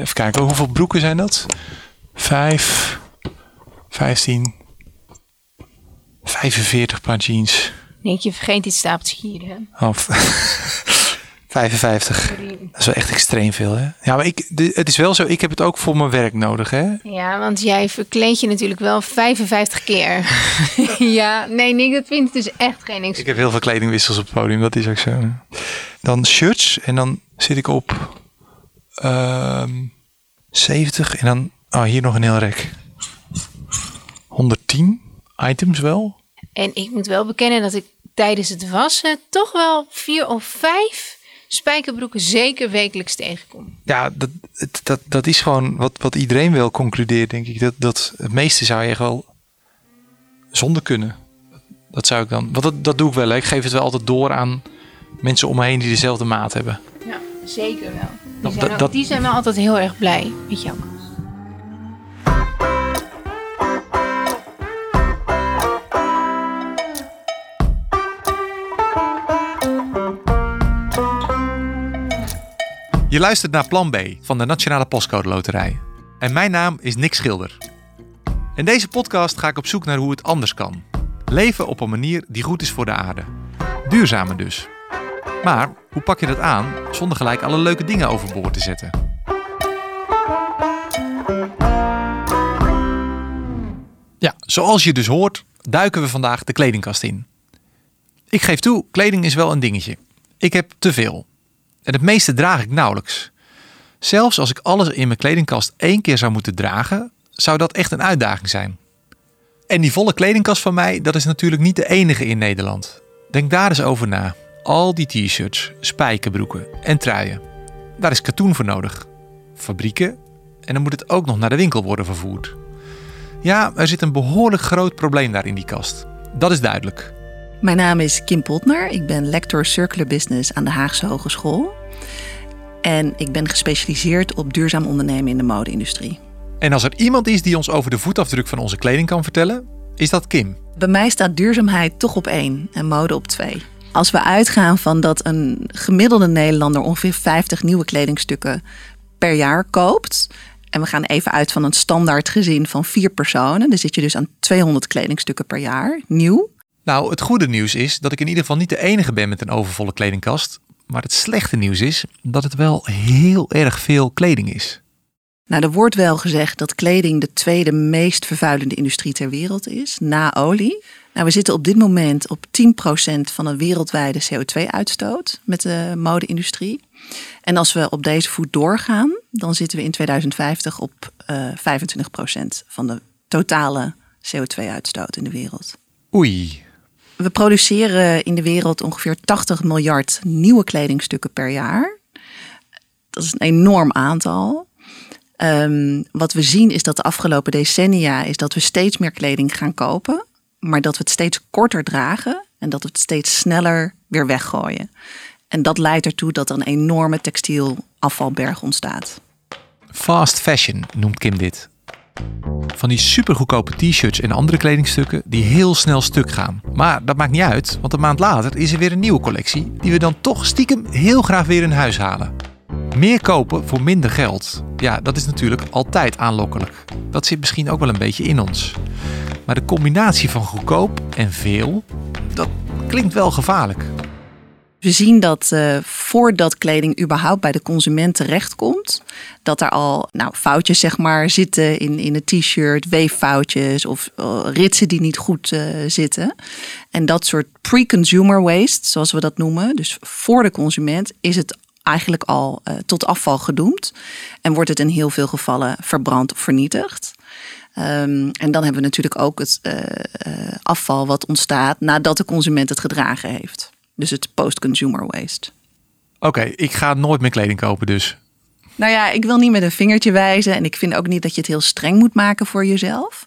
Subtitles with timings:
[0.00, 1.46] Even kijken, hoeveel broeken zijn dat?
[2.14, 2.98] Vijf,
[3.88, 4.54] vijftien,
[6.22, 7.72] 45 paar jeans.
[8.02, 9.56] Denk je vergeet iets stapeltje hier, hè?
[9.88, 10.08] Of
[11.48, 12.32] 55.
[12.70, 13.88] Dat is wel echt extreem veel, hè?
[14.02, 16.70] Ja, maar ik, het is wel zo, ik heb het ook voor mijn werk nodig,
[16.70, 16.92] hè?
[17.02, 20.26] Ja, want jij verkleed je natuurlijk wel 55 keer.
[21.20, 23.18] ja, nee, Nick, dat vind ik dus echt geen niks.
[23.18, 25.12] Ik heb heel veel kledingwissels op het podium, dat is ook zo.
[26.00, 28.22] Dan shirts en dan zit ik op
[28.94, 29.84] ehm
[30.50, 32.70] 70 en dan, oh, hier nog een heel rek.
[34.26, 35.00] 110
[35.36, 36.16] items wel.
[36.52, 37.84] En ik moet wel bekennen dat ik
[38.14, 43.78] tijdens het wassen toch wel vier of vijf spijkerbroeken zeker wekelijks tegenkom.
[43.84, 44.28] Ja, dat,
[44.82, 47.60] dat, dat is gewoon wat, wat iedereen wel concludeert, denk ik.
[47.60, 49.24] Dat, dat het meeste zou je echt wel
[50.50, 51.16] zonder kunnen.
[51.90, 53.28] Dat zou ik dan, want dat, dat doe ik wel.
[53.28, 53.36] Hè.
[53.36, 54.62] Ik geef het wel altijd door aan
[55.20, 56.80] mensen om me heen die dezelfde maat hebben.
[57.06, 58.23] Ja, zeker wel.
[58.50, 60.76] Die zijn, dat- ook- dat- die zijn wel altijd heel erg blij met jou.
[73.08, 75.80] Je luistert naar Plan B van de Nationale Postcode Loterij.
[76.18, 77.56] En mijn naam is Nick Schilder.
[78.54, 80.82] In deze podcast ga ik op zoek naar hoe het anders kan.
[81.24, 83.22] Leven op een manier die goed is voor de aarde.
[83.88, 84.68] Duurzamer dus.
[85.44, 88.90] Maar hoe pak je dat aan zonder gelijk alle leuke dingen overboord te zetten?
[94.18, 97.26] Ja, zoals je dus hoort, duiken we vandaag de kledingkast in.
[98.28, 99.96] Ik geef toe, kleding is wel een dingetje.
[100.38, 101.26] Ik heb te veel.
[101.82, 103.30] En het meeste draag ik nauwelijks.
[103.98, 107.92] Zelfs als ik alles in mijn kledingkast één keer zou moeten dragen, zou dat echt
[107.92, 108.78] een uitdaging zijn.
[109.66, 113.02] En die volle kledingkast van mij, dat is natuurlijk niet de enige in Nederland.
[113.30, 114.34] Denk daar eens over na.
[114.64, 117.40] Al die t-shirts, spijkerbroeken en truien.
[117.98, 119.06] Daar is katoen voor nodig.
[119.54, 120.16] Fabrieken.
[120.60, 122.56] En dan moet het ook nog naar de winkel worden vervoerd.
[123.42, 126.06] Ja, er zit een behoorlijk groot probleem daar in die kast.
[126.38, 127.12] Dat is duidelijk.
[127.60, 128.88] Mijn naam is Kim Potner.
[128.88, 131.72] Ik ben lector Circular Business aan de Haagse Hogeschool.
[132.80, 136.18] En ik ben gespecialiseerd op duurzaam ondernemen in de mode-industrie.
[136.58, 139.66] En als er iemand is die ons over de voetafdruk van onze kleding kan vertellen,
[139.94, 140.56] is dat Kim.
[140.78, 143.62] Bij mij staat duurzaamheid toch op één en mode op twee.
[143.94, 148.62] Als we uitgaan van dat een gemiddelde Nederlander ongeveer 50 nieuwe kledingstukken
[149.18, 150.26] per jaar koopt.
[150.70, 153.68] En we gaan even uit van een standaard gezin van vier personen.
[153.68, 156.50] Dan zit je dus aan 200 kledingstukken per jaar, nieuw.
[156.84, 159.40] Nou, het goede nieuws is dat ik in ieder geval niet de enige ben met
[159.40, 160.60] een overvolle kledingkast.
[160.86, 164.82] Maar het slechte nieuws is dat het wel heel erg veel kleding is.
[165.46, 169.98] Nou, er wordt wel gezegd dat kleding de tweede meest vervuilende industrie ter wereld is,
[170.00, 170.82] na olie.
[171.14, 172.50] Nou, we zitten op dit moment op 10%
[173.20, 176.80] van de wereldwijde CO2-uitstoot met de mode-industrie.
[177.40, 181.54] En als we op deze voet doorgaan, dan zitten we in 2050 op eh 25%
[182.66, 185.74] van de totale CO2-uitstoot in de wereld.
[186.14, 186.62] Oei.
[187.16, 191.98] We produceren in de wereld ongeveer 80 miljard nieuwe kledingstukken per jaar.
[193.10, 194.68] Dat is een enorm aantal.
[195.36, 199.56] Ehm, wat we zien is dat de afgelopen decennia is dat we steeds meer kleding
[199.56, 200.24] gaan kopen,
[200.64, 204.90] maar dat we het steeds korter dragen en dat we het steeds sneller weer weggooien.
[205.48, 209.20] En dat leidt ertoe dat er een enorme textielafvalberg ontstaat.
[209.90, 211.68] Fast fashion noemt Kim dit.
[212.66, 216.60] Van die supergoedkope t-shirts en andere kledingstukken die heel snel stuk gaan.
[216.72, 219.72] Maar dat maakt niet uit, want een maand later is er weer een nieuwe collectie
[219.80, 222.53] die we dan toch stiekem heel graag weer in huis halen.
[222.96, 224.64] Meer kopen voor minder geld.
[224.76, 226.84] Ja, dat is natuurlijk altijd aanlokkelijk.
[227.10, 228.72] Dat zit misschien ook wel een beetje in ons.
[229.44, 231.84] Maar de combinatie van goedkoop en veel,
[232.34, 232.48] dat
[232.86, 233.84] klinkt wel gevaarlijk.
[234.80, 239.02] We zien dat eh, voordat kleding überhaupt bij de consument terechtkomt,
[239.42, 244.40] dat er al nou, foutjes zeg maar, zitten in, in het t-shirt, weeffoutjes of eh,
[244.52, 246.34] ritsen die niet goed eh, zitten.
[246.90, 251.56] En dat soort pre-consumer waste, zoals we dat noemen, dus voor de consument, is het
[251.84, 253.92] eigenlijk al eh, tot afval gedoemd.
[254.40, 257.14] En wordt het in heel veel gevallen verbrand of vernietigd.
[257.74, 259.80] Ehm, en dan hebben we natuurlijk ook het eh,
[260.12, 263.70] eh, afval wat ontstaat nadat de consument het gedragen heeft.
[263.94, 265.50] Dus het post-consumer waste.
[266.18, 268.16] Oké, ik ga nooit meer kleding kopen dus.
[268.76, 271.34] Nou ja, ik wil niet met een vingertje wijzen en ik vind ook niet dat
[271.34, 273.26] je het heel streng moet maken voor jezelf.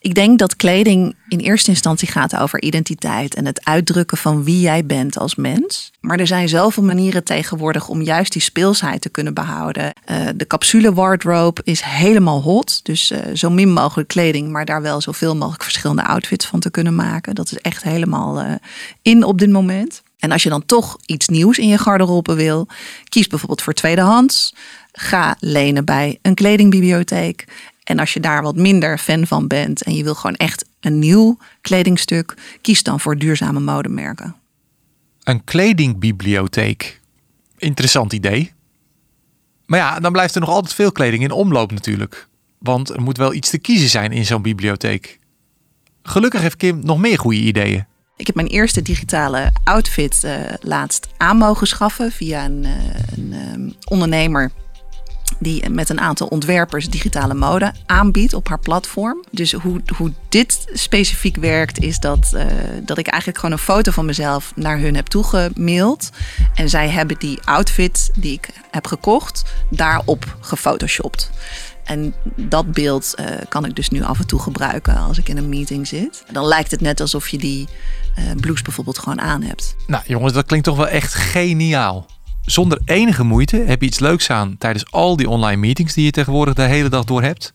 [0.00, 4.60] Ik denk dat kleding in eerste instantie gaat over identiteit en het uitdrukken van wie
[4.60, 5.90] jij bent als mens.
[6.00, 9.92] Maar er zijn zoveel manieren tegenwoordig om juist die speelsheid te kunnen behouden.
[10.04, 14.82] Eh, de capsule wardrobe is helemaal hot, dus eh, zo min mogelijk kleding, maar daar
[14.82, 17.34] wel zoveel mogelijk verschillende outfits van te kunnen maken.
[17.34, 18.52] Dat is echt helemaal eh,
[19.02, 20.02] in op dit moment.
[20.18, 22.66] En als je dan toch iets nieuws in je garderobe wil,
[23.08, 24.54] kies bijvoorbeeld voor tweedehands.
[24.96, 27.44] Ga lenen bij een kledingbibliotheek.
[27.82, 30.98] En als je daar wat minder fan van bent en je wil gewoon echt een
[30.98, 34.36] nieuw kledingstuk, kies dan voor duurzame modemerken.
[35.22, 37.00] Een kledingbibliotheek.
[37.58, 38.52] Interessant idee.
[39.66, 42.28] Maar ja, dan blijft er nog altijd veel kleding in omloop natuurlijk.
[42.58, 45.18] Want er moet wel iets te kiezen zijn in zo'n bibliotheek.
[46.02, 47.86] Gelukkig heeft Kim nog meer goede ideeën.
[48.16, 52.72] Ik heb mijn eerste digitale outfit uh, laatst aan mogen schaffen via een, uh,
[53.16, 54.50] een um, ondernemer
[55.38, 59.24] die met een aantal ontwerpers digitale mode aanbiedt op haar platform.
[59.30, 62.44] Dus hoe, hoe dit specifiek werkt, is dat, uh,
[62.84, 66.10] dat ik eigenlijk gewoon een foto van mezelf naar hun heb toegemaild.
[66.54, 71.30] En zij hebben die outfit die ik heb gekocht, daarop gefotoshopt.
[71.84, 75.36] En dat beeld uh, kan ik dus nu af en toe gebruiken als ik in
[75.36, 76.24] een meeting zit.
[76.32, 77.68] Dan lijkt het net alsof je die
[78.18, 79.76] uh, blouse bijvoorbeeld gewoon aan hebt.
[79.86, 82.06] Nou jongens, dat klinkt toch wel echt geniaal.
[82.46, 86.10] Zonder enige moeite heb je iets leuks aan tijdens al die online meetings die je
[86.10, 87.52] tegenwoordig de hele dag door hebt.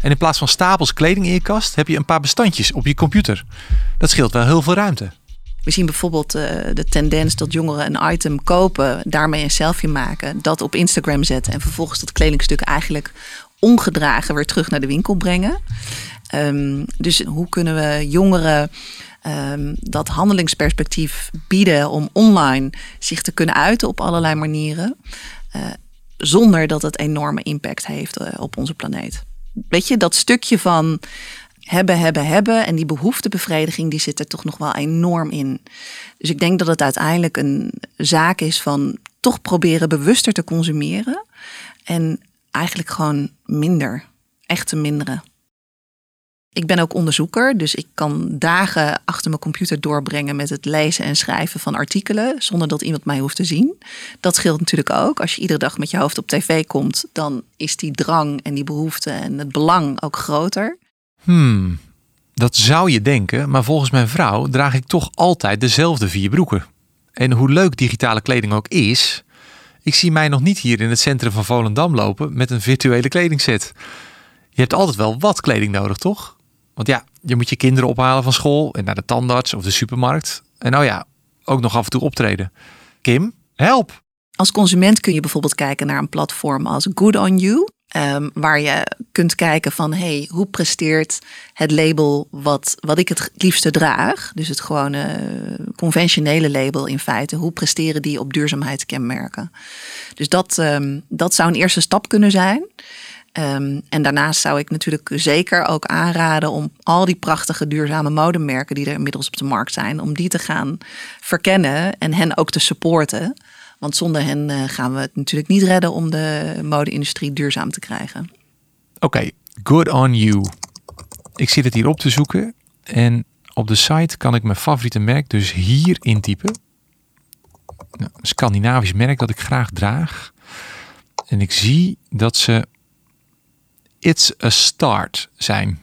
[0.00, 2.86] En in plaats van stapels kleding in je kast heb je een paar bestandjes op
[2.86, 3.44] je computer.
[3.98, 5.10] Dat scheelt wel heel veel ruimte.
[5.62, 6.42] We zien bijvoorbeeld uh,
[6.72, 11.52] de tendens dat jongeren een item kopen, daarmee een selfie maken, dat op Instagram zetten
[11.52, 13.12] en vervolgens dat kledingstuk eigenlijk
[13.58, 15.58] ongedragen weer terug naar de winkel brengen.
[16.34, 18.70] Um, dus hoe kunnen we jongeren
[19.26, 24.96] um, dat handelingsperspectief bieden om online zich te kunnen uiten op allerlei manieren,
[25.56, 25.62] uh,
[26.16, 29.22] zonder dat het enorme impact heeft uh, op onze planeet?
[29.68, 31.00] Weet je, dat stukje van
[31.60, 35.60] hebben, hebben, hebben en die behoeftebevrediging, die zit er toch nog wel enorm in.
[36.18, 41.24] Dus ik denk dat het uiteindelijk een zaak is van toch proberen bewuster te consumeren.
[41.84, 42.20] En
[42.50, 44.04] eigenlijk gewoon minder.
[44.46, 45.22] Echt te minderen.
[46.56, 51.04] Ik ben ook onderzoeker, dus ik kan dagen achter mijn computer doorbrengen met het lezen
[51.04, 53.78] en schrijven van artikelen, zonder dat iemand mij hoeft te zien.
[54.20, 55.20] Dat scheelt natuurlijk ook.
[55.20, 58.54] Als je iedere dag met je hoofd op tv komt, dan is die drang en
[58.54, 60.78] die behoefte en het belang ook groter.
[61.22, 61.78] Hmm,
[62.34, 66.66] dat zou je denken, maar volgens mijn vrouw draag ik toch altijd dezelfde vier broeken.
[67.12, 69.24] En hoe leuk digitale kleding ook is,
[69.82, 73.08] ik zie mij nog niet hier in het centrum van Volendam lopen met een virtuele
[73.08, 73.72] kledingset.
[74.50, 76.35] Je hebt altijd wel wat kleding nodig, toch?
[76.76, 79.70] Want ja, je moet je kinderen ophalen van school en naar de tandarts of de
[79.70, 80.42] supermarkt.
[80.58, 81.04] En nou ja,
[81.44, 82.52] ook nog af en toe optreden.
[83.00, 84.02] Kim, help!
[84.34, 87.68] Als consument kun je bijvoorbeeld kijken naar een platform als Good on You.
[87.96, 91.18] Um, waar je kunt kijken van hey, hoe presteert
[91.52, 94.32] het label wat, wat ik het liefste draag.
[94.34, 95.18] Dus het gewone
[95.76, 97.36] conventionele label in feite.
[97.36, 99.52] Hoe presteren die op duurzaamheidskenmerken?
[100.14, 102.66] Dus dat, um, dat zou een eerste stap kunnen zijn.
[103.38, 108.74] Um, en daarnaast zou ik natuurlijk zeker ook aanraden om al die prachtige duurzame modemerken
[108.74, 110.78] die er inmiddels op de markt zijn, om die te gaan
[111.20, 113.36] verkennen en hen ook te supporten.
[113.78, 117.80] Want zonder hen uh, gaan we het natuurlijk niet redden om de mode-industrie duurzaam te
[117.80, 118.30] krijgen.
[118.98, 119.30] Oké,
[119.62, 120.44] good on you.
[121.34, 123.24] Ik zit het hier op te zoeken en
[123.54, 126.58] op de site kan ik mijn favoriete merk dus hier intypen.
[127.90, 130.32] Nou, Scandinavisch merk dat ik graag draag.
[131.26, 132.66] En ik zie dat ze
[134.06, 135.78] It's a Start zijn.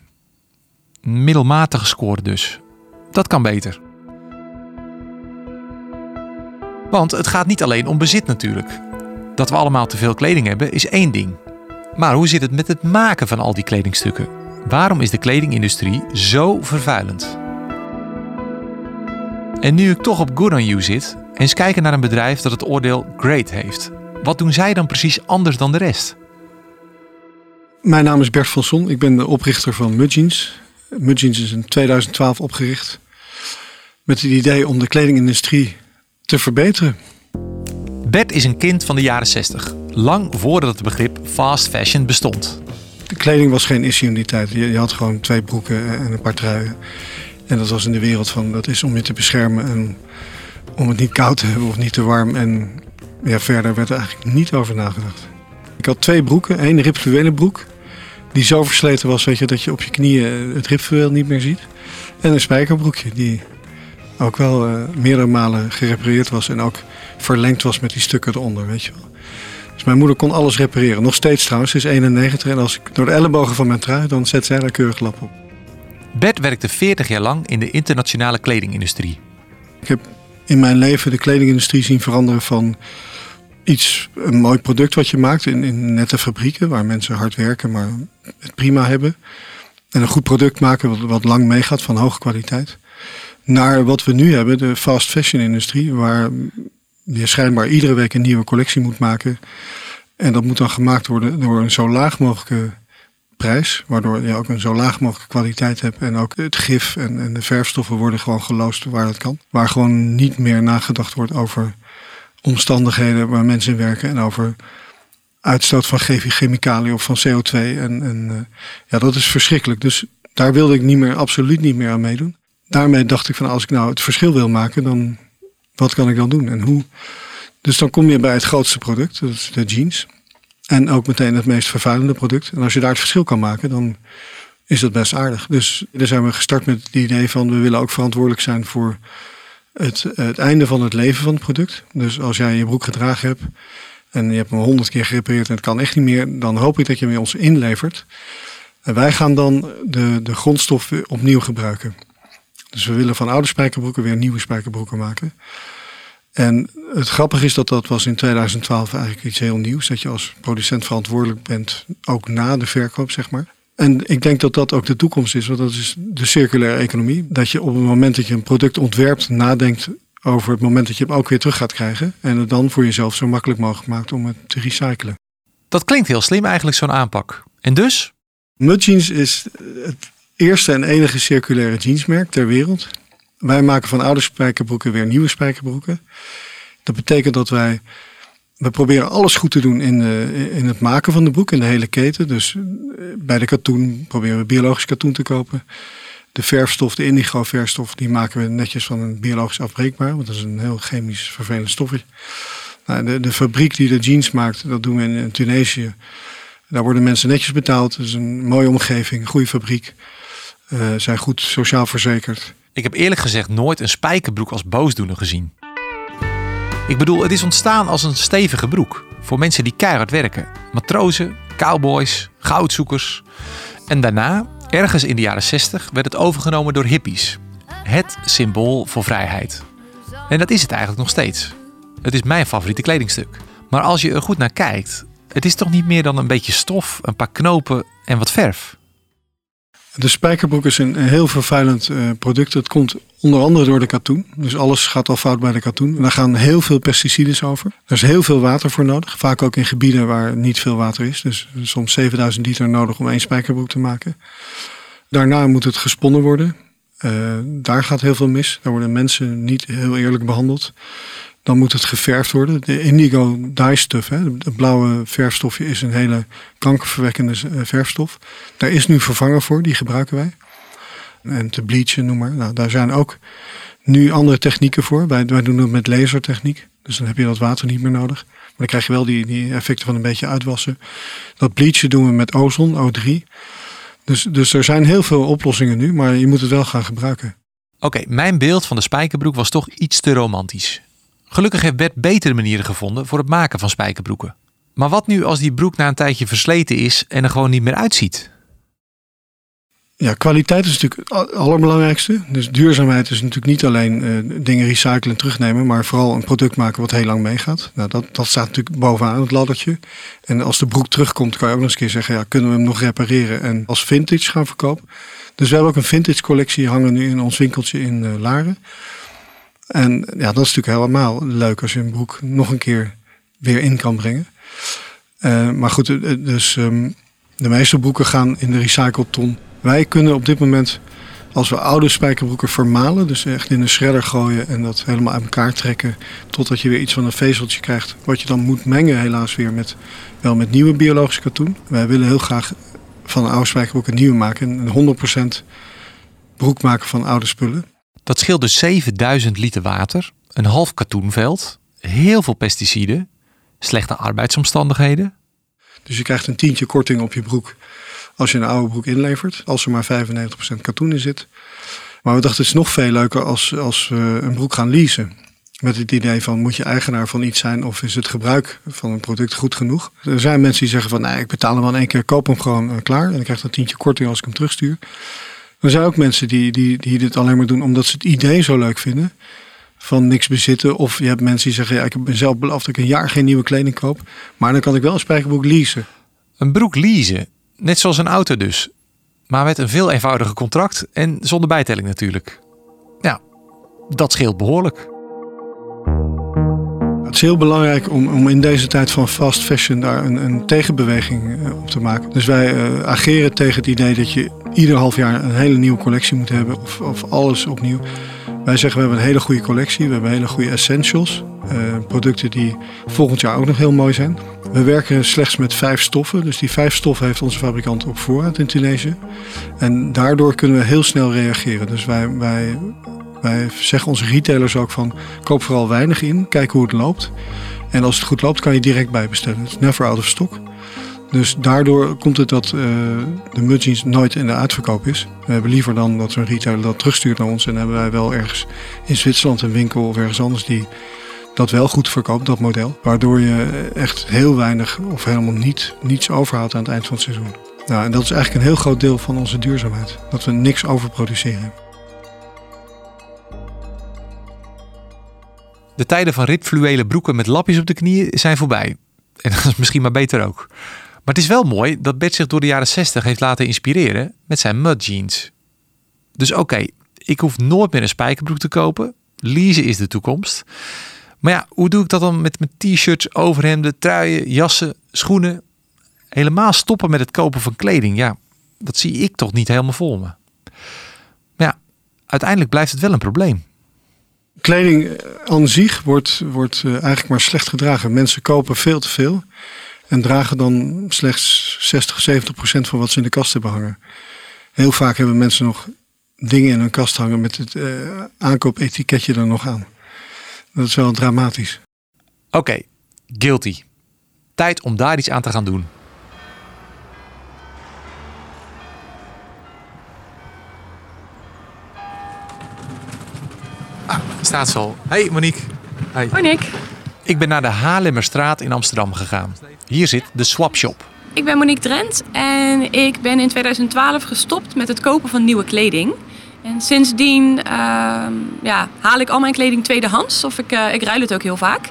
[1.01, 2.59] Middelmatige score dus.
[3.11, 3.79] Dat kan beter.
[6.89, 8.79] Want het gaat niet alleen om bezit natuurlijk.
[9.35, 11.35] Dat we allemaal te veel kleding hebben is één ding.
[11.95, 14.27] Maar hoe zit het met het maken van al die kledingstukken?
[14.67, 17.37] Waarom is de kledingindustrie zo vervuilend?
[19.59, 22.51] En nu ik toch op Good On You zit, eens kijken naar een bedrijf dat
[22.51, 23.91] het oordeel Great heeft.
[24.23, 26.21] Wat doen zij dan precies anders dan de rest?
[27.83, 28.89] Mijn naam is Bert van Son.
[28.89, 30.59] Ik ben de oprichter van Mudjeans.
[30.89, 32.99] Mudjeans is in 2012 opgericht
[34.03, 35.75] met het idee om de kledingindustrie
[36.21, 36.95] te verbeteren.
[38.07, 42.61] Bert is een kind van de jaren 60, lang voordat het begrip fast fashion bestond.
[43.07, 44.49] De kleding was geen issue in die tijd.
[44.49, 46.75] Je, had gewoon twee broeken en een paar truien.
[47.47, 49.97] En dat was in de wereld van dat is om je te beschermen en
[50.75, 52.35] om het niet koud te hebben of niet te warm.
[52.35, 52.71] En
[53.23, 55.27] ja, verder werd er eigenlijk niet over nagedacht.
[55.77, 57.65] Ik had twee broeken, één ribfluwelen broek
[58.33, 61.41] die zo versleten was weet je, dat je op je knieën het ribfluweel niet meer
[61.41, 61.59] ziet.
[62.21, 63.41] En een spijkerbroekje die
[64.19, 66.75] ook wel uh, meerdere malen gerepareerd was en ook
[67.17, 69.11] verlengd was met die stukken eronder, weet je wel.
[69.73, 71.03] Dus mijn moeder kon alles repareren.
[71.03, 74.07] Nog steeds trouwens, ze is 91 en als ik door de ellebogen van mijn trui,
[74.07, 75.31] dan zet zij daar keurig lap op.
[76.13, 79.19] Bert werkte 40 jaar lang in de internationale kledingindustrie.
[79.81, 79.99] Ik heb
[80.45, 82.75] in mijn leven de kledingindustrie zien veranderen van
[83.63, 87.71] iets, een mooi product wat je maakt in, in nette fabrieken waar mensen hard werken,
[87.71, 87.89] maar
[88.39, 89.15] het prima hebben.
[89.89, 92.77] En een goed product maken wat, wat lang meegaat van hoge kwaliteit.
[93.43, 96.29] Naar wat we nu hebben, de fast fashion industrie, waar
[97.03, 99.39] je schijnbaar iedere week een nieuwe collectie moet maken.
[100.15, 102.71] En dat moet dan gemaakt worden door een zo laag mogelijke
[103.37, 103.83] prijs.
[103.87, 105.97] Waardoor je ook een zo laag mogelijke kwaliteit hebt.
[105.97, 109.37] En ook het gif en, en de verfstoffen worden gewoon geloosd waar dat kan.
[109.49, 111.75] Waar gewoon niet meer nagedacht wordt over
[112.43, 114.09] omstandigheden waar mensen in werken.
[114.09, 114.55] En over
[115.41, 117.51] uitstoot van chemicaliën of van CO2.
[117.51, 119.81] En, en uh, ja, dat is verschrikkelijk.
[119.81, 122.35] Dus daar wilde ik niet meer, absoluut niet meer aan meedoen.
[122.67, 125.17] Daarmee dacht ik van als ik nou het verschil wil maken, dan
[125.75, 126.83] wat kan ik dan doen en hoe?
[127.61, 130.07] Dus dan kom je bij het grootste product, dat is de jeans.
[130.65, 132.51] En ook meteen het meest vervuilende product.
[132.55, 133.95] En als je daar het verschil kan maken, dan
[134.65, 135.47] is dat best aardig.
[135.49, 138.97] Dus daar zijn we gestart met het idee van we willen ook verantwoordelijk zijn voor
[139.73, 141.83] het, het einde van het leven van het product.
[141.91, 143.41] Dus als jij je broek gedragen hebt
[144.09, 146.79] en je hebt hem honderd keer gerepareerd en het kan echt niet meer, dan hoop
[146.79, 148.05] ik dat je hem ons inlevert.
[148.81, 151.95] En wij gaan dan de, de grondstoffen opnieuw gebruiken.
[152.69, 155.33] Dus we willen van oude spijkerbroeken weer nieuwe spijkerbroeken maken.
[156.31, 159.87] En het grappige is dat dat was in 2012 eigenlijk iets heel nieuws.
[159.87, 163.45] Dat je als producent verantwoordelijk bent, ook na de verkoop, zeg maar.
[163.75, 167.25] En ik denk dat dat ook de toekomst is, want dat is de circulaire economie.
[167.29, 169.87] Dat je op het moment dat je een product ontwerpt, nadenkt
[170.23, 172.13] over het moment dat je hem ook weer terug gaat krijgen.
[172.19, 175.15] En het dan voor jezelf zo makkelijk mogelijk maakt om het te recyclen.
[175.69, 177.43] Dat klinkt heel slim eigenlijk, zo'n aanpak.
[177.61, 178.13] En dus?
[178.55, 179.45] Mudjeans is
[179.83, 182.87] het eerste en enige circulaire jeansmerk ter wereld.
[183.37, 185.99] Wij maken van oude spijkerbroeken weer nieuwe spijkerbroeken.
[186.83, 187.81] Dat betekent dat wij.
[188.63, 191.59] We proberen alles goed te doen in, de, in het maken van de broek, in
[191.59, 192.27] de hele keten.
[192.27, 195.63] Dus eh, bij de katoen proberen we biologisch katoen te kopen.
[196.31, 200.15] De verfstof, de indigo verfstof, die maken we netjes van een biologisch afbreekbaar.
[200.15, 202.01] Want dat is een heel chemisch vervelend stofje.
[202.85, 205.93] Nou, de, de fabriek die de jeans maakt, dat doen we in, Tunesië.
[206.67, 207.95] Daar worden mensen netjes betaald.
[207.95, 209.93] Het is een mooie omgeving, goede fabriek.
[210.69, 212.53] Uh, zijn goed sociaal verzekerd.
[212.73, 215.51] Ik heb eerlijk gezegd nooit een spijkerbroek als boosdoener gezien.
[216.87, 219.05] Ik bedoel, het is ontstaan als een stevige broek.
[219.21, 220.47] Voor mensen die keihard werken.
[220.71, 223.23] Matrozen, cowboys, goudzoekers.
[223.87, 227.37] En daarna, ergens in de jaren 60, werd het overgenomen door hippies.
[227.65, 229.63] Het symbool voor vrijheid.
[230.29, 231.53] En dat is het eigenlijk nog steeds.
[232.01, 233.37] Het is mijn favoriete kledingstuk.
[233.69, 236.51] Maar als je er goed naar kijkt, het is toch niet meer dan een beetje
[236.51, 238.77] stof, een paar knopen en wat verf?
[239.95, 242.53] De spijkerbroek is een heel vervuilend uh, product.
[242.53, 244.25] Het komt onder andere door de katoen.
[244.35, 246.01] Dus alles gaat al fout bij de katoen.
[246.01, 247.71] daar gaan heel veel pesticiden over.
[247.85, 249.17] Er is heel veel water voor nodig.
[249.17, 251.21] Vaak ook in gebieden waar niet veel water is.
[251.21, 254.17] Dus soms 7000 liter nodig om één spijkerbroek te maken.
[255.09, 256.55] Daarna moet het gesponnen worden.
[257.05, 257.11] Uh,
[257.45, 258.59] daar gaat heel veel mis.
[258.61, 260.73] Daar worden mensen niet heel eerlijk behandeld.
[261.43, 262.61] Dan moet het geverfd worden.
[262.61, 263.77] De indigo dye
[264.09, 266.25] hè, het blauwe verfstofje, is een hele
[266.57, 268.19] kankerverwekkende eh, verfstof.
[268.57, 270.33] Daar is nu vervanger voor, die gebruiken wij.
[271.23, 272.31] En te bleachen, noem maar.
[272.31, 273.17] Nou, daar zijn ook
[273.83, 275.07] nu andere technieken voor.
[275.07, 276.67] Wij, wij doen het met lasertechniek.
[276.81, 278.25] Dus dan heb je dat water niet meer nodig.
[278.25, 280.79] Maar dan krijg je wel die, die effecten van een beetje uitwassen.
[281.37, 283.11] Dat bleachen doen we met ozon, O3.
[284.03, 287.35] Dus, dus er zijn heel veel oplossingen nu, maar je moet het wel gaan gebruiken.
[287.79, 290.81] Oké, mijn beeld van de spijkerbroek was toch iets te romantisch.
[291.33, 294.35] Gelukkig heeft Bert betere manieren gevonden voor het maken van spijkerbroeken.
[294.73, 297.61] Maar wat nu als die broek na een tijdje versleten is en er gewoon niet
[297.61, 298.29] meer uitziet?
[299.95, 302.21] Ja, kwaliteit is natuurlijk het allerbelangrijkste.
[302.29, 306.55] Dus duurzaamheid is natuurlijk niet alleen uh, dingen recyclen en terugnemen, maar vooral een product
[306.55, 307.71] maken wat heel lang meegaat.
[307.73, 309.79] Nou, dat, dat staat natuurlijk bovenaan het laddertje.
[310.25, 312.49] En als de broek terugkomt, kan je ook nog eens een keer zeggen: ja, kunnen
[312.49, 314.89] we hem nog repareren en als vintage gaan verkopen?
[315.35, 318.57] Dus we hebben ook een vintage collectie hangen nu in ons winkeltje in uh, Laren.
[319.67, 322.95] En ja, dat is natuurlijk helemaal leuk als je een broek nog een keer
[323.37, 324.27] weer in kan brengen.
[325.21, 325.85] Uh, maar goed,
[326.25, 326.95] dus um,
[327.37, 329.37] de meeste broeken gaan in de recycleton.
[329.61, 330.79] Wij kunnen op dit moment,
[331.33, 335.23] als we oude spijkerbroeken vermalen, dus echt in een shredder gooien en dat helemaal uit
[335.23, 335.95] elkaar trekken,
[336.29, 339.53] totdat je weer iets van een vezeltje krijgt, wat je dan moet mengen helaas weer
[339.53, 339.75] met,
[340.21, 341.57] wel met nieuwe biologische katoen.
[341.67, 342.53] Wij willen heel graag
[343.03, 344.95] van een oude spijkerbroek een nieuwe maken, een
[345.41, 345.43] 100%
[346.37, 347.72] broek maken van oude spullen.
[348.03, 353.09] Dat scheelt dus 7000 liter water, een half katoenveld, heel veel pesticiden,
[353.59, 355.13] slechte arbeidsomstandigheden.
[355.83, 357.55] Dus je krijgt een tientje korting op je broek
[358.15, 360.07] als je een oude broek inlevert, als er maar
[360.55, 361.27] 95% katoen in zit.
[362.01, 365.17] Maar we dachten het is nog veel leuker als, als we een broek gaan leasen.
[365.61, 368.91] Met het idee van moet je eigenaar van iets zijn of is het gebruik van
[368.91, 369.91] een product goed genoeg?
[370.03, 372.39] Er zijn mensen die zeggen van nee, ik betaal hem wel één keer, koop hem
[372.39, 373.07] gewoon eh, klaar.
[373.07, 374.77] En ik krijg een tientje korting als ik hem terugstuur.
[375.63, 378.41] Er zijn ook mensen die, die, die dit alleen maar doen omdat ze het idee
[378.41, 379.11] zo leuk vinden.
[379.77, 380.75] Van niks bezitten.
[380.75, 383.09] Of je hebt mensen die zeggen, ja, ik heb mezelf beloofd dat ik een jaar
[383.09, 383.99] geen nieuwe kleding koop.
[384.37, 385.85] Maar dan kan ik wel een spijkerbroek leasen.
[386.37, 387.27] Een broek leasen?
[387.57, 388.69] Net zoals een auto dus.
[389.27, 392.39] Maar met een veel eenvoudiger contract en zonder bijtelling natuurlijk.
[393.01, 393.21] Ja,
[393.89, 394.87] dat scheelt behoorlijk.
[397.13, 400.45] Het is heel belangrijk om, om in deze tijd van fast fashion daar een, een
[400.45, 402.09] tegenbeweging op te maken.
[402.09, 402.55] Dus wij
[402.85, 406.61] ageren tegen het idee dat je ieder half jaar een hele nieuwe collectie moet hebben
[406.61, 407.79] of, of alles opnieuw.
[408.45, 411.23] Wij zeggen we hebben een hele goede collectie, we hebben hele goede essentials.
[411.87, 412.55] producten die
[412.85, 414.17] volgend jaar ook nog heel mooi zijn.
[414.51, 416.23] We werken slechts met vijf stoffen.
[416.23, 418.95] Dus die vijf stoffen heeft onze fabrikant op voorraad in Tunesië.
[419.57, 421.67] En daardoor kunnen we heel snel reageren.
[421.67, 422.57] Dus wij, wij,
[423.23, 426.27] wij zeggen onze retailers ook van koop vooral weinig in.
[426.27, 427.11] Kijk hoe het loopt.
[427.69, 429.39] En als het goed loopt kan je direct bijbestellen.
[429.39, 430.39] Het is never out of stock.
[431.11, 432.61] Dus daardoor komt het dat uh,
[433.33, 435.07] de mudjeans nooit in de uitverkoop is.
[435.25, 437.47] We hebben liever dan dat zo'n retailer dat terugstuurt naar ons.
[437.47, 438.45] En hebben wij wel ergens
[438.85, 440.67] in Zwitserland een winkel of ergens anders die
[441.33, 442.79] dat wel goed verkoopt, dat model.
[442.81, 447.03] Waardoor je echt heel weinig of helemaal niet, niets overhoudt aan het eind van het
[447.03, 447.35] seizoen.
[447.67, 449.97] Nou, en dat is eigenlijk een heel groot deel van onze duurzaamheid.
[450.09, 451.62] Dat we niks overproduceren.
[455.75, 458.75] De tijden van ritfluwelen broeken met lapjes op de knieën zijn voorbij.
[459.21, 460.45] En dat is misschien maar beter ook.
[460.93, 464.13] Maar het is wel mooi dat Bert zich door de jaren 60 heeft laten inspireren
[464.25, 465.31] met zijn mud jeans.
[466.11, 466.65] Dus oké,
[466.97, 468.93] ik hoef nooit meer een spijkerbroek te kopen.
[469.15, 470.43] Leasen is de toekomst.
[471.19, 475.41] Maar ja, hoe doe ik dat dan met mijn t-shirts, overhemden, truien, jassen, schoenen?
[476.09, 477.97] Helemaal stoppen met het kopen van kleding.
[477.97, 478.15] Ja,
[478.59, 480.11] dat zie ik toch niet helemaal voor me.
[481.35, 481.57] Maar ja,
[482.05, 483.43] uiteindelijk blijft het wel een probleem.
[484.41, 487.93] Kleding aan zich wordt, wordt eh, eigenlijk maar slecht gedragen.
[487.93, 489.23] Mensen kopen veel te veel
[489.87, 493.79] en dragen dan slechts 60, 70 procent van wat ze in de kast hebben hangen.
[494.51, 495.67] Heel vaak hebben mensen nog
[496.15, 499.65] dingen in hun kast hangen met het uh, aankoopetiketje er nog aan.
[500.53, 501.59] Dat is wel dramatisch.
[502.31, 502.61] Oké,
[503.07, 503.63] guilty.
[504.35, 505.65] Tijd om daar iets aan te gaan doen.
[514.25, 514.75] Staat ze al.
[514.87, 515.39] Hey Monique.
[515.91, 516.09] Hey.
[516.11, 516.45] Monique.
[517.03, 519.35] Ik ben naar de Haarlemmerstraat in Amsterdam gegaan.
[519.67, 520.85] Hier zit de Swap Shop.
[521.13, 525.43] Ik ben Monique Drent en ik ben in 2012 gestopt met het kopen van nieuwe
[525.43, 525.93] kleding.
[526.43, 527.43] En sindsdien uh,
[528.41, 530.23] ja, haal ik al mijn kleding tweedehands.
[530.23, 531.69] Of ik, uh, ik ruil het ook heel vaak.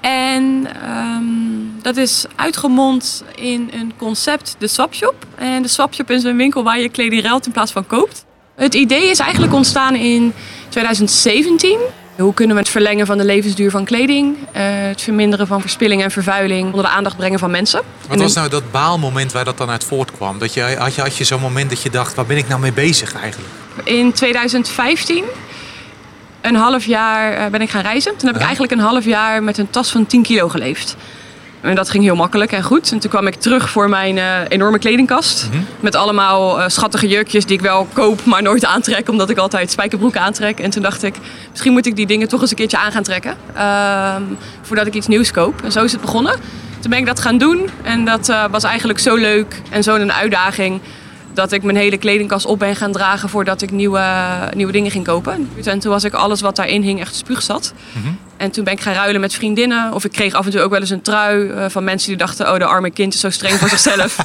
[0.00, 5.14] En um, dat is uitgemond in een concept, de Swapshop.
[5.34, 8.24] En de Swapshop is een winkel waar je kleding ruilt in plaats van koopt.
[8.54, 10.32] Het idee is eigenlijk ontstaan in
[10.74, 11.78] 2017.
[12.18, 16.02] Hoe kunnen we het verlengen van de levensduur van kleding, uh, het verminderen van verspilling
[16.02, 17.82] en vervuiling onder de aandacht brengen van mensen?
[18.08, 20.38] Wat was nou dat baalmoment waar dat dan uit voortkwam?
[20.38, 22.60] Dat je, had je, had je zo'n moment dat je dacht, waar ben ik nou
[22.60, 23.52] mee bezig eigenlijk?
[23.84, 25.24] In 2015,
[26.40, 28.16] een half jaar uh, ben ik gaan reizen.
[28.16, 30.96] Toen heb ik eigenlijk een half jaar met een tas van 10 kilo geleefd.
[31.64, 32.92] En dat ging heel makkelijk en goed.
[32.92, 35.44] En toen kwam ik terug voor mijn uh, enorme kledingkast.
[35.46, 35.66] Mm -hmm.
[35.80, 39.08] Met allemaal uh, schattige jurkjes die ik wel koop, maar nooit aantrek.
[39.08, 40.60] Omdat ik altijd spijkerbroeken aantrek.
[40.60, 41.14] En toen dacht ik,
[41.50, 43.36] misschien moet ik die dingen toch eens een keertje aan gaan trekken.
[43.56, 44.16] Uh,
[44.62, 45.62] voordat ik iets nieuws koop.
[45.62, 46.32] En zo is het begonnen.
[46.80, 47.68] Toen ben ik dat gaan doen.
[47.82, 50.80] En dat uh, was eigenlijk zo leuk en zo'n uitdaging
[51.34, 54.04] dat ik mijn hele kledingkast op ben gaan dragen voordat ik nieuwe,
[54.54, 55.50] nieuwe dingen ging kopen.
[55.64, 57.72] En toen was ik alles wat daarin hing echt spuugzat.
[57.92, 58.18] Mm -hmm.
[58.36, 59.92] En toen ben ik gaan ruilen met vriendinnen.
[59.92, 62.16] Of ik kreeg af en toe ook wel eens een trui uh, van mensen die
[62.16, 62.52] dachten...
[62.52, 64.16] oh, de arme kind is zo streng voor zichzelf.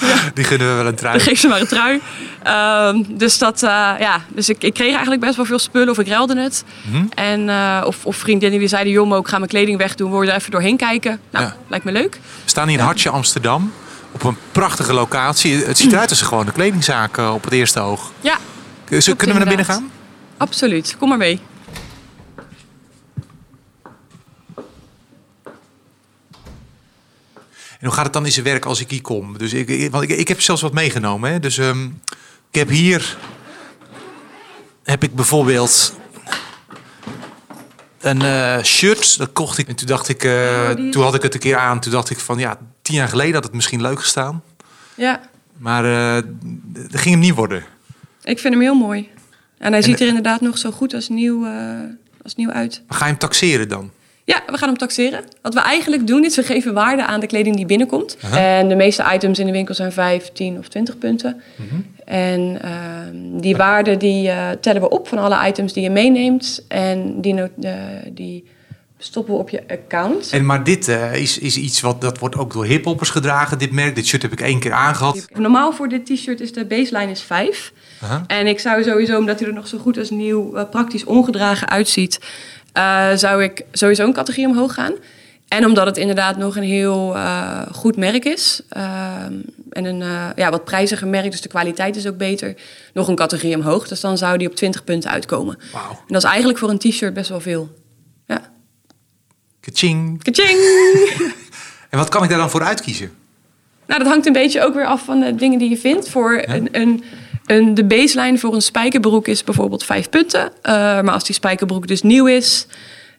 [0.00, 0.30] ja.
[0.34, 1.16] Die gunnen we wel een trui.
[1.16, 2.00] Dan geef ze maar een trui.
[2.46, 5.98] Uh, dus dat, uh, ja, dus ik, ik, kreeg eigenlijk best wel veel spullen of
[5.98, 6.64] ik ruilde het.
[6.82, 7.08] Mm -hmm.
[7.14, 8.92] en, uh, of, of, vriendinnen die zeiden...
[8.92, 11.20] joh, ik ga mijn kleding wegdoen, wil je er even doorheen kijken?
[11.30, 11.56] Nou, ja.
[11.68, 12.12] lijkt me leuk.
[12.44, 13.72] We staan hier in Hartje, Amsterdam
[14.12, 15.64] op een prachtige locatie.
[15.64, 18.12] Het ziet eruit als gewoon de kledingzaak op het eerste oog.
[18.20, 18.38] Ja.
[18.88, 19.90] Dus, kunnen we naar binnen gaan?
[20.36, 20.96] Absoluut.
[20.98, 21.40] Kom maar mee.
[27.80, 29.38] En hoe gaat het dan in zijn werk als ik hier kom?
[29.38, 31.32] Dus ik, ik want ik, ik heb zelfs wat meegenomen.
[31.32, 31.40] Hè?
[31.40, 32.00] Dus um,
[32.50, 33.16] ik heb hier
[34.82, 35.94] heb ik bijvoorbeeld
[38.00, 39.18] een uh, shirt.
[39.18, 39.68] Dat kocht ik.
[39.68, 41.80] En toen dacht ik, uh, oh, toen had ik het een keer aan.
[41.80, 42.58] Toen dacht ik van ja,
[42.90, 44.42] tien jaar geleden had het misschien leuk gestaan.
[44.94, 45.20] Ja.
[45.56, 46.30] Maar uh,
[46.64, 47.64] dat ging hem niet worden.
[48.22, 49.08] Ik vind hem heel mooi.
[49.58, 51.46] En hij en ziet er inderdaad nog zo goed als nieuw,
[52.22, 52.82] als nieuw uit.
[52.88, 53.90] Ga je hem taxeren dan?
[54.24, 55.24] Ja, we gaan hem taxeren.
[55.42, 58.16] Wat we eigenlijk doen is we geven waarde aan de kleding die binnenkomt.
[58.16, 58.58] Uh -huh.
[58.58, 61.42] En de meeste items in de winkel zijn 5, 10 of 20 punten.
[61.60, 61.80] Uh -huh.
[62.04, 66.64] En uh, die waarde die uh, tellen we op van alle items die je meeneemt.
[66.68, 67.34] En die,
[68.12, 68.44] die
[69.02, 70.30] stoppen we op je account.
[70.30, 73.94] En maar dit is, is iets wat dat wordt ook door hiphoppers gedragen, dit merk.
[73.94, 75.26] Dit shirt heb ik één keer aangehad.
[75.34, 77.72] Normaal voor dit t-shirt is de baseline is 5.
[77.98, 78.20] -huh.
[78.26, 82.20] En ik zou sowieso, omdat hij er nog zo goed als nieuw praktisch ongedragen uitziet...
[82.76, 84.92] Uh, zou ik sowieso een categorie omhoog gaan.
[85.48, 87.16] En omdat het inderdaad nog een heel
[87.72, 88.62] goed merk is.
[89.70, 92.54] En een ja, wat prijziger merk, dus de kwaliteit is ook beter.
[92.92, 93.88] Nog een categorie omhoog.
[93.88, 95.58] Dus dan zou die op 20 punten uitkomen.
[95.72, 95.82] Wow.
[95.90, 97.68] En dat is eigenlijk voor een t-shirt best wel veel.
[99.60, 100.22] Kaching.
[100.22, 100.58] Kaching!
[101.90, 103.12] En wat kan ik daar dan voor uitkiezen?
[103.86, 106.08] Nou, dat hangt een beetje ook weer af van de dingen die je vindt.
[106.08, 107.04] Voor een, een,
[107.46, 110.40] een, de baseline voor een spijkerbroek is bijvoorbeeld vijf punten.
[110.42, 112.66] Uh, maar als die spijkerbroek dus nieuw is,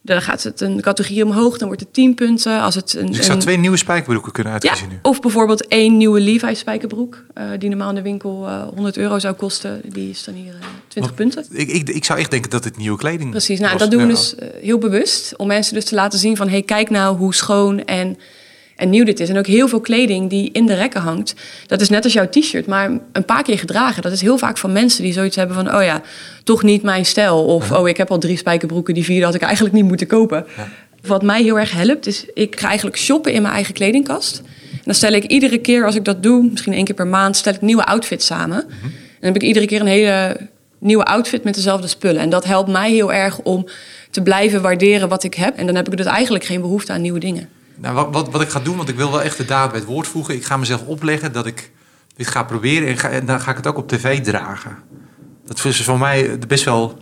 [0.03, 2.61] dan gaat het een categorie omhoog, dan wordt het 10 punten.
[2.61, 4.99] Als het een, Dus ik zou een- twee nieuwe spijkerbroeken kunnen ja, uitkiezen nu.
[5.01, 9.19] of bijvoorbeeld één nieuwe Levi's spijkerbroek, eh, die normaal in de winkel eh 100 euro
[9.19, 9.81] zou kosten.
[9.85, 11.45] Die is dan hier eh 20 punten.
[11.51, 14.07] Ik, ik, ik zou echt denken dat het nieuwe kleding Precies, nou, dat doen we
[14.07, 14.13] Ja.
[14.13, 15.33] dus eh, heel bewust.
[15.37, 16.49] Om mensen dus te laten zien van...
[16.49, 18.17] hey, kijk nou hoe schoon en,
[18.81, 19.29] en nieuw dit is.
[19.29, 21.35] En ook heel veel kleding die in de rekken hangt.
[21.67, 24.01] Dat is net als jouw t-shirt, maar een paar keer gedragen.
[24.01, 25.75] Dat is heel vaak van mensen die zoiets hebben van...
[25.75, 26.01] oh ja,
[26.43, 27.45] toch niet mijn stijl.
[27.45, 28.93] Of oh, ik heb al drie spijkerbroeken.
[28.93, 30.45] Die vierde had ik eigenlijk niet moeten kopen.
[31.01, 34.41] Wat mij heel erg helpt, is ik ga eigenlijk shoppen in mijn eigen kledingkast.
[34.71, 36.49] En dan stel ik iedere keer als ik dat doe...
[36.51, 38.57] misschien één keer per maand, stel ik nieuwe outfits samen.
[38.61, 38.69] En
[39.19, 40.37] dan heb ik iedere keer een hele
[40.77, 42.21] nieuwe outfit met dezelfde spullen.
[42.21, 43.65] En dat helpt mij heel erg om
[44.09, 45.57] te blijven waarderen wat ik heb.
[45.57, 47.49] En dan heb ik dus eigenlijk geen behoefte aan nieuwe dingen.
[47.81, 49.79] Nou, wat, wat, wat ik ga doen, want ik wil wel echt de daad bij
[49.79, 50.35] het woord voegen.
[50.35, 51.71] Ik ga mezelf opleggen dat ik
[52.15, 54.77] dit ga proberen en, ga, en dan ga ik het ook op tv dragen.
[55.45, 56.97] Dat is voor mij best wel,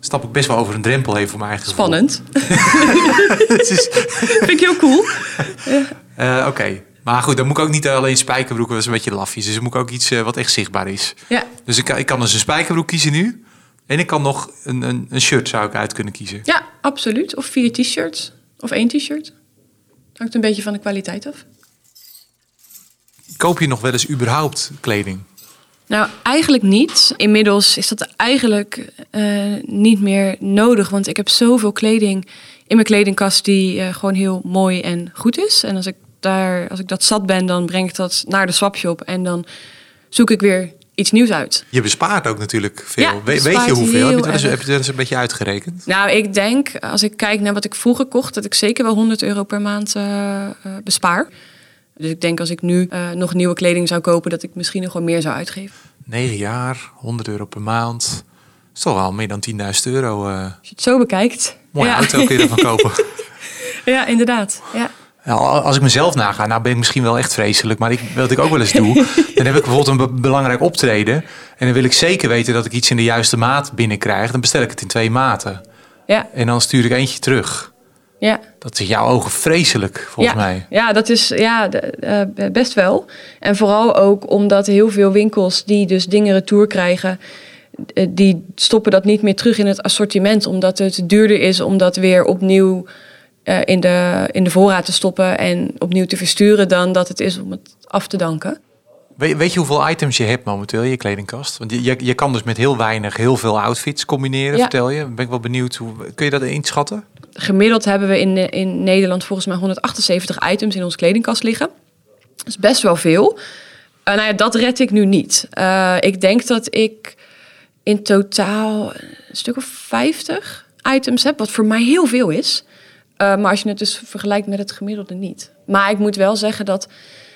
[0.00, 1.68] stap ik best wel over een drempel heen voor mijn eigen.
[1.68, 2.22] Spannend.
[3.58, 5.04] Is- Vind ik heel cool.
[6.14, 9.14] eh, Oké, maar goed, dan moet ik ook niet alleen spijkerbroeken, dat is een beetje
[9.14, 9.44] lafjes.
[9.44, 11.14] Dus dan moet ik ook iets eh, wat echt zichtbaar is.
[11.28, 13.44] Ja, Dus ik, kan- ik kan dus een spijkerbroek kiezen nu.
[13.86, 16.40] En ik kan nog een, een, een shirt zou ik uit kunnen kiezen.
[16.44, 17.36] ja absoluut.
[17.36, 18.32] Of vier t-shirts.
[18.58, 19.32] Of één t-shirt.
[20.20, 21.44] Hangt een beetje van de kwaliteit af.
[23.36, 25.20] Koop je nog wel eens überhaupt kleding?
[25.86, 27.14] Nou, eigenlijk niet.
[27.16, 30.88] Inmiddels is dat eigenlijk eh, niet meer nodig.
[30.88, 32.24] Want ik heb zoveel kleding
[32.66, 35.62] in mijn kledingkast die eh, gewoon heel mooi en goed is.
[35.62, 38.52] En als ik, daar, als ik dat zat ben, dan breng ik dat naar de
[38.52, 39.00] swapshop.
[39.00, 39.44] En dan
[40.08, 41.64] zoek ik weer iets nieuws uit.
[41.68, 43.02] Je bespaart ook natuurlijk veel.
[43.04, 44.06] Ja, We- weet je hoeveel?
[44.08, 45.86] Heb je, wel eens, heb je eens een beetje uitgerekend?
[45.86, 48.94] Nou, ik denk, als ik kijk naar wat ik vroeger kocht, dat ik zeker wel
[48.94, 50.52] 100 euro per maand eh, eh,
[50.84, 51.28] bespaar.
[51.96, 54.82] Dus ik denk als ik nu eh, nog nieuwe kleding zou kopen, dat ik misschien
[54.82, 55.76] nog wel meer zou uitgeven.
[56.04, 58.02] 9 jaar, 100 euro per maand.
[58.08, 58.22] Dat
[58.74, 59.56] is toch al meer dan 10.000
[59.92, 60.28] euro.
[60.28, 61.56] eh Als je het zo bekijkt.
[61.70, 61.96] mooie ja.
[61.96, 62.90] auto kun je ervan kopen.
[63.84, 64.62] ja, inderdaad.
[64.74, 64.90] Ja.
[65.30, 67.78] Ja, als ik mezelf naga, nou ben ik misschien wel echt vreselijk.
[67.78, 68.94] Maar ik, wat ik ook wel eens doe,
[69.34, 71.14] dan heb ik bijvoorbeeld een be- belangrijk optreden.
[71.56, 74.30] En dan wil ik zeker weten dat ik iets in de juiste maat binnenkrijg.
[74.30, 75.60] Dan bestel ik het in twee maten.
[76.06, 77.72] Ja, En dan stuur ik eentje terug.
[78.18, 78.40] ja.
[78.58, 80.42] Dat is jouw ogen vreselijk, volgens ja.
[80.42, 80.66] mij.
[80.70, 82.20] Ja, dat is ja, eh,
[82.52, 83.06] best wel.
[83.40, 87.20] En vooral ook omdat heel veel winkels die dus dingen retour krijgen,
[87.94, 91.76] eh, die stoppen dat niet meer terug in het assortiment, omdat het duurder is om
[91.78, 92.84] dat weer opnieuw
[93.50, 97.20] eh, in, de, in de voorraad te stoppen en opnieuw te versturen dan dat het
[97.20, 98.58] is om het af te danken.
[99.16, 101.58] Weet, weet je hoeveel items je hebt momenteel in je kledingkast?
[101.58, 104.60] Want je, je, je kan dus met heel weinig heel veel outfits combineren, Ja.
[104.60, 105.06] vertel je.
[105.06, 105.74] Ben ik wel benieuwd.
[105.74, 107.04] Hoe, kun je dat inschatten?
[107.32, 111.68] Gemiddeld hebben we in, in Nederland volgens mij 178 items in onze kledingkast liggen.
[112.36, 113.38] Dat is best wel veel.
[114.04, 115.46] Nou ja, dat red ik nu niet.
[115.50, 117.14] Eh, ik denk dat ik
[117.82, 122.64] in totaal een stuk of 50 items heb, wat voor mij heel veel is.
[123.20, 125.52] Eh, maar als je het dus vergelijkt met het gemiddelde niet.
[125.66, 126.88] Maar ik moet wel zeggen dat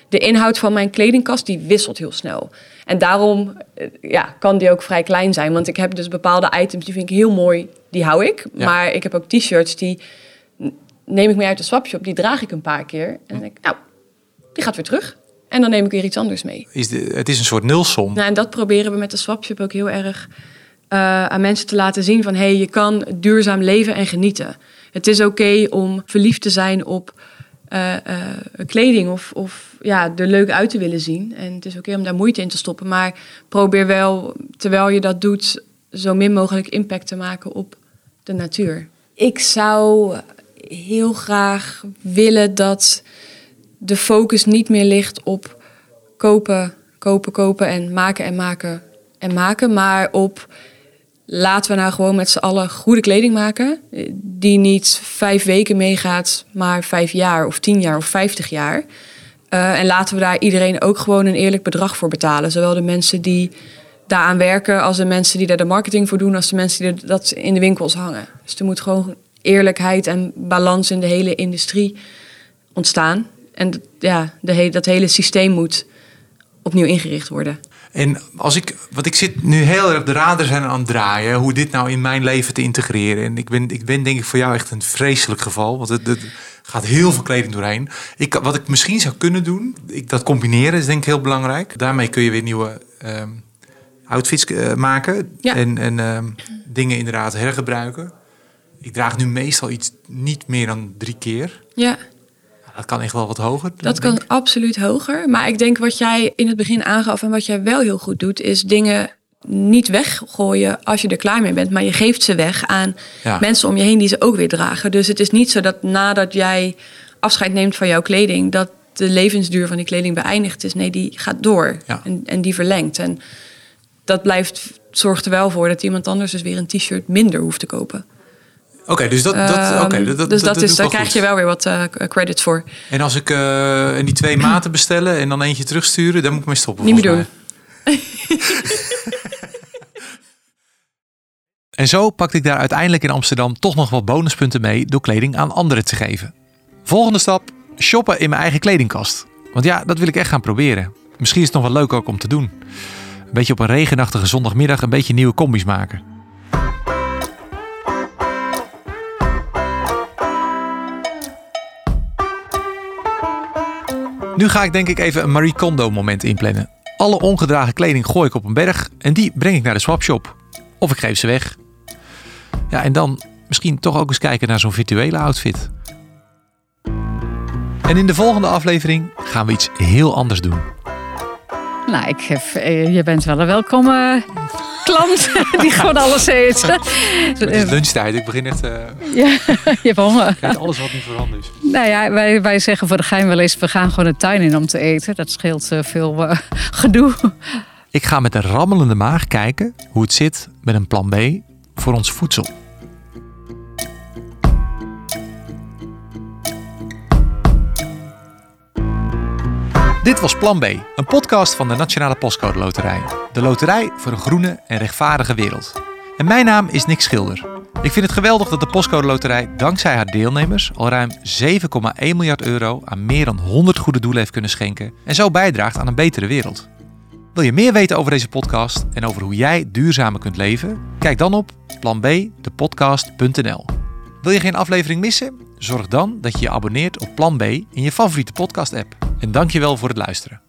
[0.09, 2.49] de inhoud van mijn kledingkast die wisselt heel snel.
[2.85, 5.53] En daarom eh, ja, kan die ook vrij klein zijn.
[5.53, 8.45] Want ik heb dus bepaalde items die vind ik heel mooi, die hou ik.
[8.53, 8.65] Ja.
[8.65, 9.99] Maar ik heb ook t-shirts die
[11.05, 13.07] neem ik mee uit de swapshop, die draag ik een paar keer.
[13.07, 13.75] En dan denk ik, nou,
[14.53, 15.17] die gaat weer terug.
[15.49, 16.67] En dan neem ik weer iets anders mee.
[16.71, 18.13] Is de, het is een soort nulsom.
[18.13, 20.29] Nou, en dat proberen we met de swapshop ook heel erg
[20.87, 24.55] eh, aan mensen te laten zien van hé, hey, je kan duurzaam leven en genieten.
[24.95, 27.13] Het is oké om verliefd te zijn op
[27.67, 31.35] eh, eh, kleding of, of ja, er leuk uit te willen zien.
[31.35, 32.87] En het is oké om daar moeite in te stoppen.
[32.87, 37.77] Maar probeer wel, terwijl je dat doet, zo min mogelijk impact te maken op
[38.23, 38.87] de natuur.
[39.13, 40.15] Ik zou
[40.67, 43.03] heel graag willen dat
[43.77, 45.63] de focus niet meer ligt op
[46.17, 48.83] kopen, kopen, kopen en maken en maken
[49.17, 49.73] en maken.
[49.73, 50.47] Maar op
[51.25, 53.79] laten we nou gewoon met z'n allen goede kleding maken.
[53.91, 58.83] eh, Die niet vijf weken meegaat, maar vijf jaar of tien jaar of vijftig jaar.
[59.49, 62.51] Eh, en laten we daar iedereen ook gewoon een eerlijk bedrag voor betalen.
[62.51, 63.51] Zowel de mensen die
[64.07, 67.05] daaraan werken, als de mensen die daar de marketing voor doen, als de mensen die
[67.05, 68.25] dat in de winkels hangen.
[68.43, 71.95] Dus er moet gewoon eerlijkheid en balans in de hele industrie
[72.73, 73.27] ontstaan.
[73.53, 74.33] En ja,
[74.71, 75.85] dat hele systeem moet
[76.61, 77.59] opnieuw ingericht worden.
[77.95, 81.35] En als ik, want ik zit nu heel erg de radar zijn aan het draaien,
[81.35, 83.23] hoe dit nou in mijn leven te integreren.
[83.23, 86.07] En ik ben, ik ben denk ik voor jou echt een vreselijk geval, want het,
[86.07, 86.19] het
[86.61, 87.89] gaat heel veel kleding doorheen.
[88.17, 91.77] Ik, wat ik misschien zou kunnen doen, ik, dat combineren is denk ik heel belangrijk.
[91.77, 93.29] Daarmee kun je weer nieuwe ehm,
[94.05, 95.55] outfits eh, maken Ja.
[95.55, 96.25] en, en ehm,
[96.65, 98.11] dingen inderdaad hergebruiken.
[98.81, 101.63] Ik draag nu meestal iets niet meer dan drie keer.
[101.75, 101.97] Ja,
[102.75, 103.71] Dat kan echt wel wat hoger.
[103.77, 105.29] dat kan absoluut hoger.
[105.29, 108.19] Maar ik denk wat jij in het begin aangaf en wat jij wel heel goed
[108.19, 109.09] doet, is dingen
[109.47, 111.69] niet weggooien als je er klaar mee bent.
[111.69, 113.37] Maar je geeft ze weg aan Ja.
[113.39, 114.91] mensen om je heen die ze ook weer dragen.
[114.91, 116.75] Dus het is niet zo dat nadat jij
[117.19, 120.73] afscheid neemt van jouw kleding, dat de levensduur van die kleding beëindigd is.
[120.73, 122.01] Nee, die gaat door Ja.
[122.03, 122.99] en, en die verlengt.
[122.99, 123.19] En
[124.05, 124.61] dat blijft,
[124.91, 128.05] zorgt er wel voor dat iemand anders dus weer een t-shirt minder hoeft te kopen.
[128.87, 131.13] Oké, dus dat, dat, Ehm, dat, dus dat, is, daar krijg goed.
[131.13, 132.63] je wel weer wat eh, credits voor.
[132.89, 136.47] En als ik eh, die twee maten bestellen en dan eentje terugsturen, dan moet ik
[136.47, 136.85] mee stoppen.
[136.85, 137.15] Niet meer
[137.83, 137.99] mij.
[141.75, 145.35] En zo pakte ik daar uiteindelijk in Amsterdam toch nog wat bonuspunten mee door kleding
[145.35, 146.33] aan anderen te geven.
[146.83, 147.43] Volgende stap:
[147.77, 149.25] shoppen in mijn eigen kledingkast.
[149.53, 150.93] Want ja, dat wil ik echt gaan proberen.
[151.17, 152.43] Misschien is het nog wel leuk ook om te doen.
[152.43, 156.14] Een beetje op een regenachtige zondagmiddag een beetje nieuwe combi's maken.
[164.35, 166.69] Nu ga ik denk ik even een Marie Kondo moment inplannen.
[166.97, 170.35] Alle ongedragen kleding gooi ik op een berg en die breng ik naar de swapshop.
[170.79, 171.57] Of ik geef ze weg.
[172.69, 175.69] Ja, en dan misschien toch ook eens kijken naar zo'n virtuele outfit.
[177.81, 180.59] En in de volgende aflevering gaan we iets heel anders doen.
[181.87, 182.21] Nou, ik
[182.53, 184.23] eh, je bent wel een welkome
[184.85, 185.29] klant
[185.61, 186.61] die gewoon alles eet.
[187.37, 188.61] Het is lunchtijd, ik begin echt...
[188.61, 188.71] eh
[189.13, 189.27] Ja,
[189.63, 190.37] je hebt honger.
[190.57, 191.45] alles wat niet voorhanden is.
[191.71, 194.41] Nou ja, wij, wij zeggen voor de gein wel eens, we gaan gewoon de tuin
[194.41, 195.15] in om te eten.
[195.15, 196.37] Dat scheelt eh, veel eh,
[196.81, 197.13] gedoe.
[197.91, 201.15] Ik ga met een rammelende maag kijken hoe het zit met een plan B
[201.75, 202.45] voor ons voedsel.
[210.05, 210.63] Dit was Plan B,
[210.95, 213.01] een podcast van de Nationale Postcode Loterij.
[213.33, 215.81] De loterij voor een groene en rechtvaardige wereld.
[216.17, 217.45] En mijn naam is Nick Schilder.
[217.81, 221.17] Ik vind het geweldig dat de Postcode Loterij dankzij haar deelnemers al ruim 7,1
[221.99, 225.87] miljard euro aan meer dan 100 goede doelen heeft kunnen schenken en zo bijdraagt aan
[225.87, 226.67] een betere wereld.
[227.33, 230.79] Wil je meer weten over deze podcast en over hoe jij duurzamer kunt leven?
[230.99, 233.65] Kijk dan op planbdepodcast.nl.
[234.21, 235.39] Wil je geen aflevering missen?
[235.57, 239.04] Zorg dan dat je je abonneert op Plan B in je favoriete podcast-app.
[239.19, 240.41] En dankjewel voor het luisteren.